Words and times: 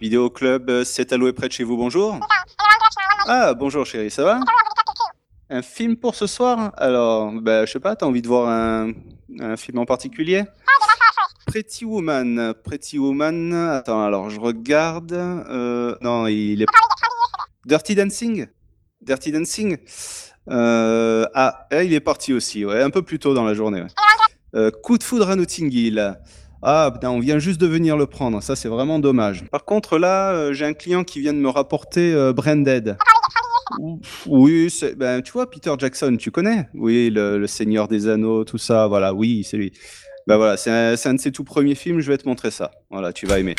Vidéo 0.00 0.30
Club, 0.30 0.70
euh, 0.70 0.82
c'est 0.82 1.12
alloué 1.12 1.34
près 1.34 1.48
de 1.48 1.52
chez 1.52 1.62
vous, 1.62 1.76
bonjour. 1.76 2.18
Ah, 3.26 3.52
bonjour 3.52 3.84
chérie, 3.84 4.10
ça 4.10 4.24
va? 4.24 4.40
Un 5.50 5.60
film 5.60 5.96
pour 5.98 6.14
ce 6.14 6.26
soir? 6.26 6.72
Alors, 6.78 7.30
bah, 7.32 7.66
je 7.66 7.72
sais 7.72 7.80
pas, 7.80 7.96
t'as 7.96 8.06
envie 8.06 8.22
de 8.22 8.26
voir 8.26 8.48
un, 8.48 8.94
film 9.58 9.78
en 9.78 9.84
particulier? 9.84 10.44
Pretty 11.46 11.84
Woman, 11.84 12.54
Pretty 12.64 12.98
Woman, 12.98 13.52
attends, 13.52 14.02
alors 14.02 14.30
je 14.30 14.40
regarde, 14.40 15.12
euh, 15.12 15.94
non, 16.00 16.26
il 16.28 16.62
est... 16.62 16.66
Dirty 17.66 17.94
Dancing? 17.94 18.46
Dirty 19.02 19.32
Dancing? 19.32 19.76
Euh, 20.48 21.26
Ah, 21.34 21.66
eh, 21.72 21.84
il 21.84 21.92
est 21.92 22.00
parti 22.00 22.32
aussi, 22.32 22.64
ouais, 22.64 22.82
un 22.82 22.90
peu 22.90 23.02
plus 23.02 23.18
tôt 23.18 23.34
dans 23.34 23.44
la 23.44 23.52
journée. 23.52 23.84
coup 24.82 24.96
de 24.96 25.04
foudre 25.04 25.28
à 25.28 25.36
Notting. 25.36 26.14
Ah, 26.62 26.90
putain, 26.92 27.10
on 27.10 27.20
vient 27.20 27.38
juste 27.38 27.58
de 27.60 27.66
venir 27.66 27.96
le 27.96 28.06
prendre. 28.06 28.42
Ça, 28.42 28.54
c'est 28.54 28.68
vraiment 28.68 28.98
dommage. 28.98 29.44
Par 29.50 29.64
contre, 29.64 29.98
là, 29.98 30.32
euh, 30.32 30.52
j'ai 30.52 30.66
un 30.66 30.74
client 30.74 31.04
qui 31.04 31.20
vient 31.20 31.32
de 31.32 31.38
me 31.38 31.48
rapporter 31.48 32.12
euh, 32.12 32.34
Branded. 32.34 32.98
Oui, 34.26 34.68
ben, 34.96 35.22
tu 35.22 35.32
vois, 35.32 35.48
Peter 35.48 35.72
Jackson, 35.78 36.16
tu 36.18 36.30
connais? 36.30 36.68
Oui, 36.74 37.08
le, 37.08 37.38
le 37.38 37.46
Seigneur 37.46 37.88
des 37.88 38.08
Anneaux, 38.08 38.44
tout 38.44 38.58
ça. 38.58 38.86
Voilà, 38.88 39.14
oui, 39.14 39.42
c'est 39.42 39.56
lui. 39.56 39.72
Ben 40.26 40.36
voilà, 40.36 40.58
c'est 40.58 40.70
un, 40.70 41.14
de 41.14 41.20
ses 41.20 41.32
tout 41.32 41.44
premiers 41.44 41.74
films. 41.74 42.00
Je 42.00 42.10
vais 42.10 42.18
te 42.18 42.28
montrer 42.28 42.50
ça. 42.50 42.70
Voilà, 42.90 43.12
tu 43.12 43.26
vas 43.26 43.38
aimer. 43.38 43.54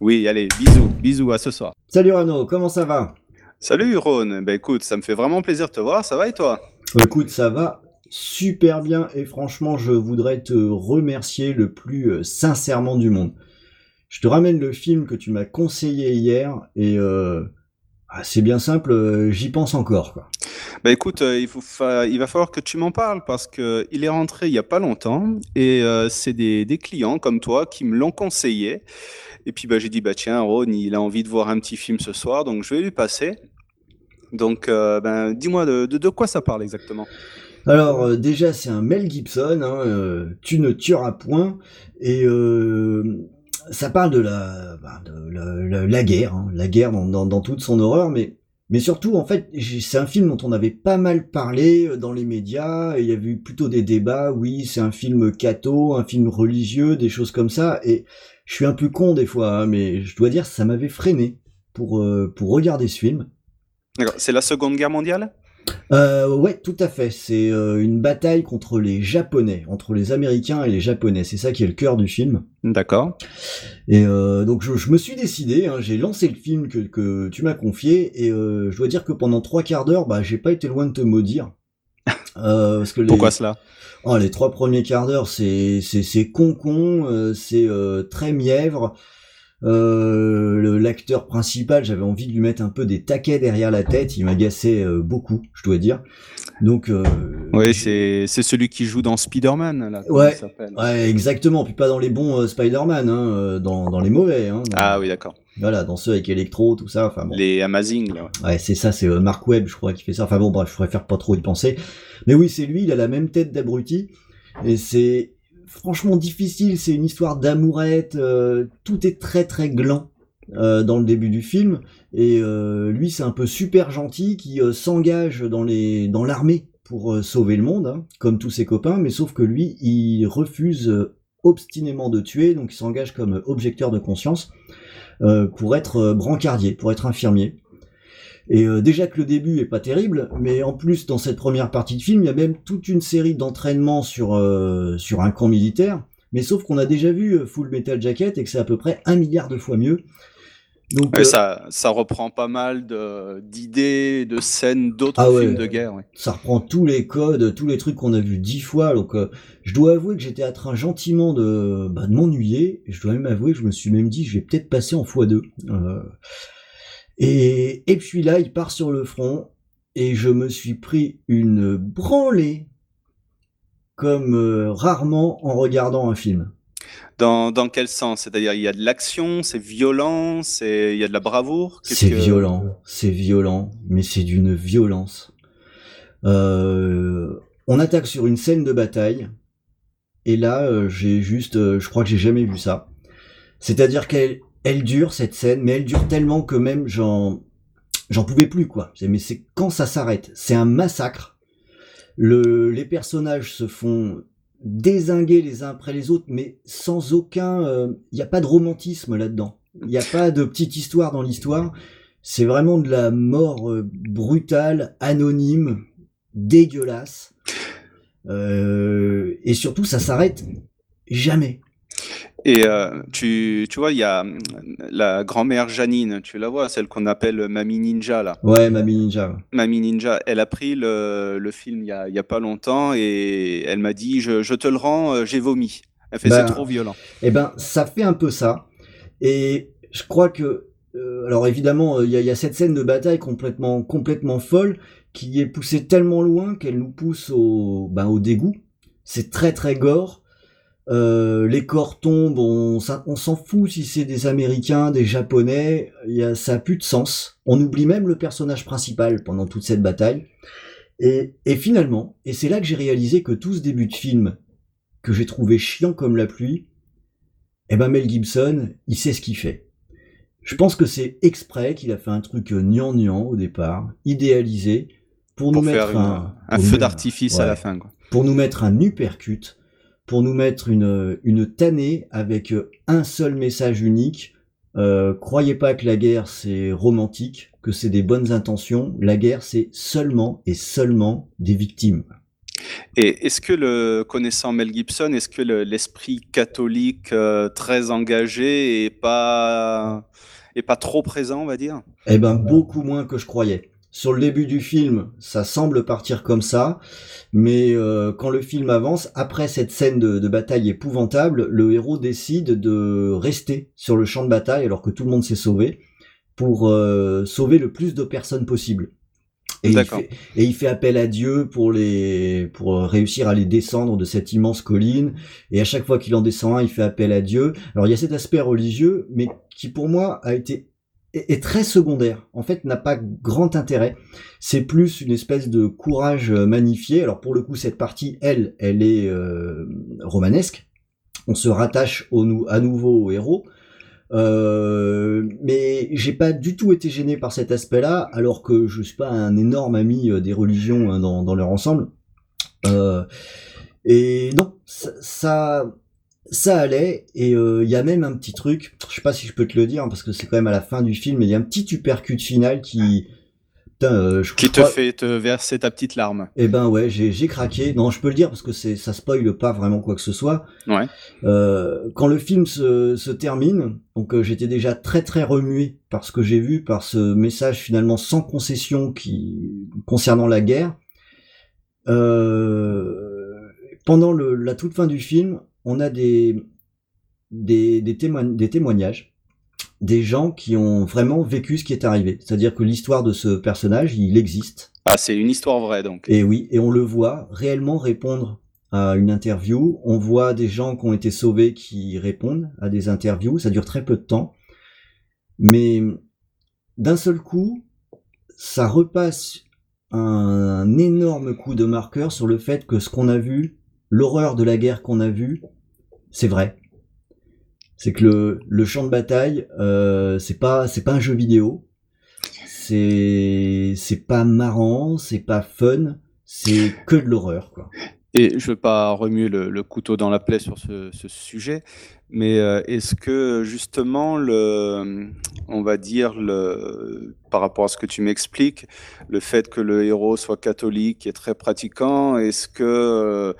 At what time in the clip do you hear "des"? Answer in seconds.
26.32-26.78, 53.68-53.82, 56.96-57.08, 59.14-59.26, 92.86-93.02, 254.04-254.26, 254.90-255.04, 287.90-288.02, 291.38-291.54, 350.20-350.32, 385.90-386.42, 387.30-387.80, 387.80-387.94, 387.94-388.50, 389.80-390.02, 400.34-400.48, 402.68-402.88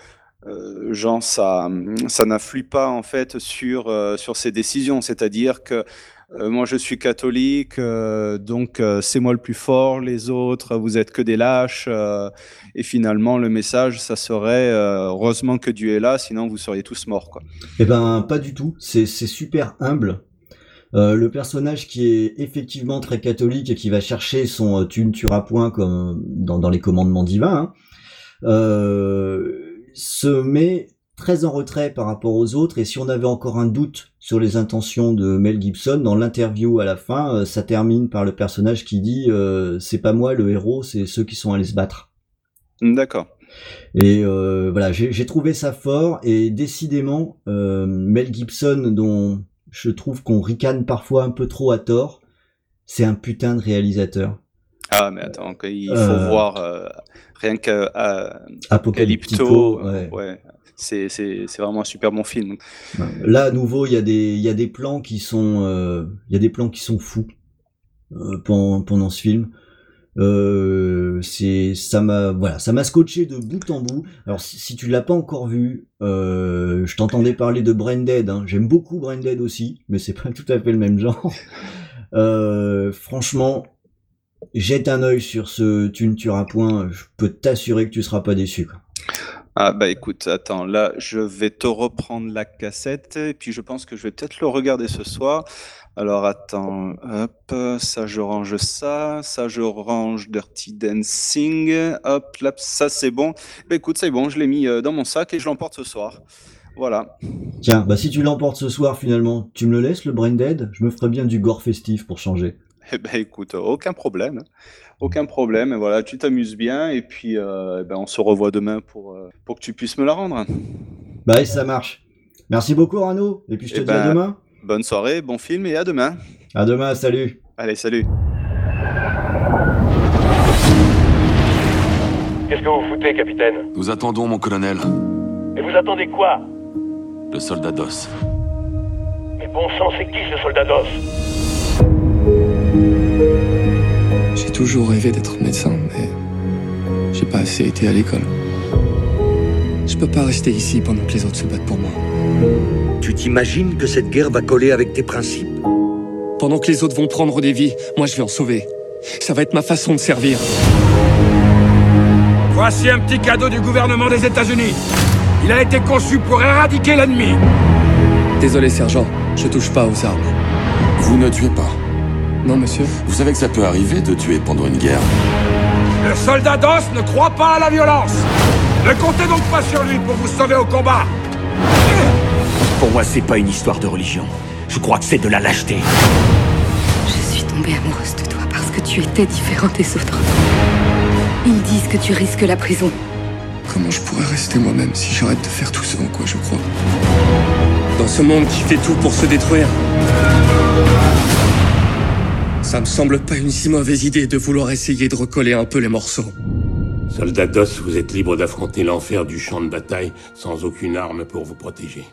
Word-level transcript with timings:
euh, 0.46 0.90
euh, 0.90 0.94
genre 0.94 1.22
ça, 1.22 1.68
ça 2.08 2.24
n'influe 2.24 2.64
pas 2.64 2.88
en 2.88 3.02
fait 3.02 3.38
sur 3.38 3.88
euh, 3.88 4.16
sur 4.16 4.36
ses 4.36 4.52
décisions. 4.52 5.00
C'est-à-dire 5.00 5.62
que 5.62 5.84
euh, 6.38 6.48
moi 6.48 6.64
je 6.64 6.76
suis 6.76 6.98
catholique, 6.98 7.80
donc 7.80 8.80
c'est 9.02 9.20
moi 9.20 9.32
le 9.32 9.38
plus 9.38 9.54
fort. 9.54 10.00
Les 10.00 10.30
autres, 10.30 10.76
vous 10.76 10.96
êtes 10.96 11.10
que 11.10 11.22
des 11.22 11.36
lâches. 11.36 11.88
et 12.74 12.82
finalement, 12.82 13.36
le 13.36 13.48
message, 13.48 14.00
ça 14.00 14.14
serait 14.14 14.70
heureusement 14.70 15.58
que 15.58 15.72
Dieu 15.72 15.96
est 15.96 16.00
là, 16.00 16.18
sinon 16.18 16.46
vous 16.46 16.56
seriez 16.56 16.84
tous 16.84 17.08
morts. 17.08 17.30
Quoi. 17.30 17.42
Eh 17.80 17.84
ben 17.84 18.24
pas 18.28 18.38
du 18.38 18.54
tout. 18.54 18.76
C'est 18.78 19.06
super 19.06 19.74
humble. 19.80 20.20
le 20.92 21.26
personnage 21.28 21.88
qui 21.88 22.06
est 22.06 22.34
effectivement 22.38 23.00
très 23.00 23.20
catholique 23.20 23.68
et 23.68 23.74
qui 23.74 23.90
va 23.90 24.00
chercher 24.00 24.46
son 24.46 24.86
tu 24.86 25.04
ne 25.04 25.10
tueras 25.10 25.40
point 25.40 25.72
comme 25.72 26.22
dans, 26.24 26.60
dans 26.60 26.70
les 26.70 26.80
commandements 26.80 27.24
divins. 27.24 27.56
Hein, 27.56 27.72
euh, 28.44 29.69
se 29.94 30.28
met 30.28 30.88
très 31.20 31.44
en 31.44 31.52
retrait 31.52 31.90
par 31.90 32.06
rapport 32.06 32.34
aux 32.34 32.54
autres. 32.54 32.78
Et 32.78 32.84
si 32.84 32.98
on 32.98 33.08
avait 33.08 33.26
encore 33.26 33.58
un 33.58 33.66
doute 33.66 34.12
sur 34.18 34.40
les 34.40 34.56
intentions 34.56 35.12
de 35.12 35.36
Mel 35.36 35.60
Gibson 35.60 35.98
dans 35.98 36.16
l'interview 36.16 36.80
à 36.80 36.84
la 36.84 36.96
fin 36.96 37.34
euh, 37.34 37.44
ça 37.44 37.62
termine 37.62 38.08
par 38.08 38.24
le 38.24 38.34
personnage 38.34 38.84
qui 38.84 39.00
dit 39.00 39.26
euh, 39.28 39.78
c'est 39.78 39.98
pas 39.98 40.12
moi 40.12 40.34
le 40.34 40.50
héros 40.50 40.82
c'est 40.82 41.06
ceux 41.06 41.24
qui 41.24 41.36
sont 41.36 41.52
allés 41.52 41.64
se 41.64 41.74
battre 41.74 42.10
d'accord. 42.82 43.28
Et 43.94 44.24
euh, 44.24 44.70
voilà 44.72 44.92
j'ai 44.92 45.26
trouvé 45.26 45.54
ça 45.54 45.72
fort. 45.72 46.18
Et 46.22 46.50
décidément 46.50 47.36
Mel 47.46 48.32
Gibson 48.32 48.90
dont 48.90 49.44
je 49.70 49.90
trouve 49.90 50.22
qu'on 50.22 50.40
ricane 50.40 50.84
parfois 50.84 51.24
un 51.24 51.30
peu 51.30 51.46
trop 51.46 51.70
à 51.70 51.78
tort 51.78 52.20
c'est 52.86 53.04
un 53.04 53.14
putain 53.14 53.54
de 53.54 53.60
réalisateur 53.60 54.38
ah, 54.90 55.10
mais 55.10 55.22
attends, 55.22 55.54
il 55.64 55.88
faut 55.88 55.94
euh, 55.94 56.28
voir 56.28 56.56
euh, 56.56 56.86
rien 57.34 57.56
qu'Apocalypto. 57.56 59.82
Ouais. 59.82 60.40
C'est, 60.76 61.08
c'est, 61.10 61.44
c'est 61.46 61.60
vraiment 61.60 61.82
un 61.82 61.84
super 61.84 62.10
bon 62.10 62.24
film. 62.24 62.56
Là, 63.22 63.44
à 63.44 63.50
nouveau, 63.50 63.84
il 63.86 63.92
y 63.92 63.96
a 63.96 64.02
des, 64.02 64.34
il 64.34 64.40
y 64.40 64.48
a 64.48 64.54
des 64.54 64.66
plans 64.66 65.02
qui 65.02 65.18
sont, 65.18 65.62
euh, 65.64 66.06
il 66.28 66.32
y 66.32 66.36
a 66.36 66.38
des 66.38 66.48
plans 66.48 66.70
qui 66.70 66.80
sont 66.80 66.98
fous 66.98 67.26
pendant, 68.44 68.80
pendant 68.82 69.10
ce 69.10 69.20
film. 69.20 69.50
Euh, 70.18 71.22
c'est 71.22 71.76
ça 71.76 72.00
m'a 72.00 72.32
voilà 72.32 72.58
ça 72.58 72.72
m'a 72.72 72.82
scotché 72.82 73.26
de 73.26 73.36
bout 73.36 73.70
en 73.70 73.80
bout 73.80 74.04
alors 74.26 74.40
si, 74.40 74.58
si 74.58 74.74
tu 74.74 74.88
l'as 74.88 75.02
pas 75.02 75.14
encore 75.14 75.46
vu 75.46 75.86
euh, 76.02 76.84
je 76.84 76.96
t'entendais 76.96 77.32
parler 77.32 77.62
de 77.62 77.72
Branded 77.72 78.28
hein. 78.28 78.42
j'aime 78.44 78.66
beaucoup 78.66 78.98
Branded 78.98 79.40
aussi 79.40 79.82
mais 79.88 80.00
c'est 80.00 80.12
pas 80.12 80.30
tout 80.30 80.44
à 80.48 80.58
fait 80.58 80.72
le 80.72 80.78
même 80.78 80.98
genre 80.98 81.32
euh, 82.14 82.90
franchement 82.90 83.64
jette 84.54 84.88
un 84.88 85.02
œil 85.02 85.20
sur 85.20 85.48
ce 85.48 85.88
Tu 85.88 86.08
ne 86.08 86.14
tueras 86.14 86.44
point, 86.44 86.88
je 86.90 87.04
peux 87.16 87.30
t'assurer 87.30 87.86
que 87.86 87.90
tu 87.90 88.02
seras 88.02 88.20
pas 88.20 88.34
déçu. 88.34 88.68
Ah 89.56 89.72
bah 89.72 89.88
écoute, 89.88 90.28
attends, 90.28 90.64
là 90.64 90.92
je 90.96 91.18
vais 91.18 91.50
te 91.50 91.66
reprendre 91.66 92.32
la 92.32 92.44
cassette 92.44 93.16
et 93.16 93.34
puis 93.34 93.52
je 93.52 93.60
pense 93.60 93.84
que 93.84 93.96
je 93.96 94.04
vais 94.04 94.10
peut-être 94.12 94.40
le 94.40 94.46
regarder 94.46 94.86
ce 94.86 95.02
soir. 95.02 95.44
Alors 95.96 96.24
attends, 96.24 96.94
hop, 97.02 97.78
ça 97.78 98.06
je 98.06 98.20
range 98.20 98.56
ça, 98.58 99.20
ça 99.24 99.48
je 99.48 99.60
range 99.60 100.30
Dirty 100.30 100.72
Dancing, 100.72 101.74
hop, 102.04 102.36
là 102.40 102.52
ça 102.56 102.88
c'est 102.88 103.10
bon. 103.10 103.34
Bah 103.68 103.76
écoute, 103.76 103.98
c'est 103.98 104.10
bon, 104.10 104.30
je 104.30 104.38
l'ai 104.38 104.46
mis 104.46 104.68
euh, 104.68 104.82
dans 104.82 104.92
mon 104.92 105.04
sac 105.04 105.34
et 105.34 105.40
je 105.40 105.46
l'emporte 105.46 105.74
ce 105.74 105.84
soir. 105.84 106.22
Voilà. 106.76 107.18
Tiens, 107.60 107.80
bah 107.80 107.96
si 107.96 108.08
tu 108.08 108.22
l'emportes 108.22 108.56
ce 108.56 108.68
soir 108.68 108.96
finalement, 108.96 109.50
tu 109.52 109.66
me 109.66 109.72
le 109.72 109.80
laisses 109.80 110.04
le 110.04 110.12
Brain 110.12 110.30
Dead 110.30 110.70
Je 110.72 110.84
me 110.84 110.90
ferais 110.90 111.08
bien 111.08 111.24
du 111.24 111.40
gore 111.40 111.60
festif 111.60 112.06
pour 112.06 112.18
changer. 112.18 112.56
Eh 112.92 112.98
ben 112.98 113.10
écoute, 113.14 113.54
aucun 113.54 113.92
problème. 113.92 114.42
Aucun 115.00 115.24
problème. 115.24 115.72
Et 115.72 115.76
voilà, 115.76 116.02
tu 116.02 116.18
t'amuses 116.18 116.56
bien 116.56 116.90
et 116.90 117.02
puis 117.02 117.36
euh, 117.38 117.82
eh 117.82 117.84
ben, 117.84 117.96
on 117.96 118.06
se 118.06 118.20
revoit 118.20 118.50
demain 118.50 118.80
pour, 118.80 119.12
euh, 119.12 119.30
pour 119.44 119.56
que 119.56 119.60
tu 119.60 119.72
puisses 119.72 119.96
me 119.98 120.04
la 120.04 120.12
rendre. 120.12 120.44
Bah 121.26 121.40
et 121.40 121.44
ça 121.44 121.64
marche. 121.64 122.02
Merci 122.48 122.74
beaucoup 122.74 122.98
Rano, 123.00 123.44
et 123.48 123.56
puis 123.56 123.68
je 123.68 123.74
te 123.76 123.80
Eh 123.80 123.84
dis 123.84 123.90
à 123.90 124.02
ben, 124.02 124.08
demain. 124.10 124.36
Bonne 124.64 124.82
soirée, 124.82 125.22
bon 125.22 125.38
film 125.38 125.66
et 125.66 125.76
à 125.76 125.84
demain. 125.84 126.16
À 126.54 126.64
demain, 126.64 126.94
salut. 126.94 127.40
Allez, 127.56 127.76
salut. 127.76 128.04
Qu'est-ce 132.48 132.62
que 132.62 132.68
vous 132.68 132.88
foutez, 132.94 133.14
capitaine? 133.14 133.70
Nous 133.76 133.88
attendons, 133.90 134.26
mon 134.26 134.38
colonel, 134.38 134.78
Et 135.56 135.62
vous 135.62 135.76
attendez 135.76 136.08
quoi? 136.08 136.40
Le 137.32 137.38
soldat 137.38 137.70
d'os. 137.70 138.08
Mais 139.38 139.46
bon 139.46 139.68
sang, 139.78 139.90
c'est 139.96 140.06
qui 140.06 140.18
ce 140.34 140.36
soldat 140.42 140.64
d'os? 140.64 140.88
Toujours 144.60 144.90
rêvé 144.90 145.10
d'être 145.10 145.40
médecin, 145.40 145.72
mais 145.88 146.10
j'ai 147.14 147.24
pas 147.24 147.38
assez 147.38 147.64
été 147.64 147.88
à 147.88 147.92
l'école. 147.92 148.20
Je 149.86 149.96
peux 149.96 150.06
pas 150.06 150.22
rester 150.22 150.50
ici 150.50 150.82
pendant 150.82 151.02
que 151.06 151.14
les 151.14 151.24
autres 151.24 151.36
se 151.36 151.44
battent 151.44 151.64
pour 151.64 151.78
moi. 151.78 151.88
Tu 153.00 153.14
t'imagines 153.14 153.78
que 153.78 153.86
cette 153.86 154.10
guerre 154.10 154.28
va 154.28 154.42
coller 154.42 154.70
avec 154.70 154.92
tes 154.92 155.02
principes? 155.02 155.48
Pendant 156.38 156.58
que 156.58 156.70
les 156.70 156.84
autres 156.84 156.94
vont 156.94 157.06
prendre 157.06 157.40
des 157.40 157.54
vies, 157.54 157.72
moi 157.96 158.06
je 158.06 158.14
vais 158.16 158.22
en 158.22 158.28
sauver. 158.28 158.66
Ça 159.20 159.32
va 159.32 159.40
être 159.40 159.54
ma 159.54 159.62
façon 159.62 159.94
de 159.94 159.98
servir. 159.98 160.36
Voici 162.52 162.90
un 162.90 162.98
petit 162.98 163.18
cadeau 163.18 163.48
du 163.48 163.62
gouvernement 163.62 164.10
des 164.10 164.26
États-Unis. 164.26 164.74
Il 165.42 165.52
a 165.52 165.62
été 165.62 165.80
conçu 165.80 166.18
pour 166.18 166.42
éradiquer 166.42 166.96
l'ennemi. 166.96 167.32
Désolé, 168.42 168.68
sergent, 168.68 169.06
je 169.36 169.48
touche 169.48 169.70
pas 169.70 169.86
aux 169.86 170.04
armes. 170.04 170.20
Vous 170.98 171.16
ne 171.16 171.30
tuez 171.30 171.48
pas. 171.48 171.79
Non, 172.44 172.56
monsieur 172.56 172.84
Vous 173.06 173.14
savez 173.14 173.32
que 173.32 173.38
ça 173.38 173.48
peut 173.48 173.64
arriver 173.64 174.00
de 174.00 174.14
tuer 174.14 174.40
pendant 174.44 174.66
une 174.66 174.78
guerre. 174.78 175.00
Le 176.08 176.14
soldat 176.14 176.56
d'os 176.56 176.84
ne 176.94 177.02
croit 177.02 177.30
pas 177.30 177.56
à 177.56 177.58
la 177.58 177.70
violence. 177.70 178.14
Ne 178.86 178.94
comptez 178.94 179.26
donc 179.26 179.42
pas 179.50 179.62
sur 179.62 179.82
lui 179.82 179.98
pour 179.98 180.14
vous 180.14 180.26
sauver 180.26 180.54
au 180.54 180.64
combat. 180.64 181.04
Pour 182.78 182.90
moi, 182.90 183.04
c'est 183.04 183.20
pas 183.20 183.36
une 183.36 183.48
histoire 183.48 183.78
de 183.78 183.86
religion. 183.86 184.24
Je 184.68 184.78
crois 184.78 184.98
que 184.98 185.04
c'est 185.04 185.18
de 185.18 185.28
la 185.28 185.38
lâcheté. 185.38 185.76
Je 187.06 187.34
suis 187.34 187.44
tombée 187.44 187.74
amoureuse 187.74 188.16
de 188.16 188.26
toi 188.26 188.40
parce 188.50 188.70
que 188.70 188.80
tu 188.80 189.00
étais 189.00 189.26
différent 189.26 189.68
des 189.76 189.96
autres. 189.96 190.16
Ils 191.44 191.60
disent 191.62 191.88
que 191.88 191.98
tu 191.98 192.14
risques 192.14 192.40
la 192.40 192.56
prison. 192.56 192.90
Comment 193.72 193.90
je 193.90 194.00
pourrais 194.00 194.24
rester 194.24 194.58
moi-même 194.58 194.94
si 194.94 195.14
j'arrête 195.14 195.42
de 195.42 195.46
faire 195.46 195.70
tout 195.70 195.84
ce 195.84 195.96
en 195.98 196.06
quoi 196.06 196.24
je 196.24 196.36
crois? 196.38 196.58
Dans 197.98 198.08
ce 198.08 198.22
monde 198.22 198.46
qui 198.48 198.62
fait 198.62 198.78
tout 198.78 198.94
pour 198.94 199.12
se 199.12 199.26
détruire. 199.26 199.66
Ça 202.62 202.80
me 202.80 202.86
semble 202.86 203.18
pas 203.20 203.36
une 203.36 203.50
si 203.50 203.68
mauvaise 203.68 204.04
idée 204.04 204.26
de 204.26 204.36
vouloir 204.36 204.70
essayer 204.70 205.08
de 205.08 205.16
recoller 205.16 205.54
un 205.54 205.64
peu 205.64 205.78
les 205.78 205.88
morceaux. 205.88 206.32
Soldat 207.08 207.46
d'os, 207.46 207.80
vous 207.80 207.96
êtes 207.96 208.12
libre 208.12 208.36
d'affronter 208.36 208.84
l'enfer 208.84 209.26
du 209.26 209.38
champ 209.38 209.60
de 209.60 209.68
bataille 209.68 210.12
sans 210.34 210.64
aucune 210.64 210.96
arme 210.96 211.24
pour 211.24 211.44
vous 211.44 211.56
protéger. 211.56 212.04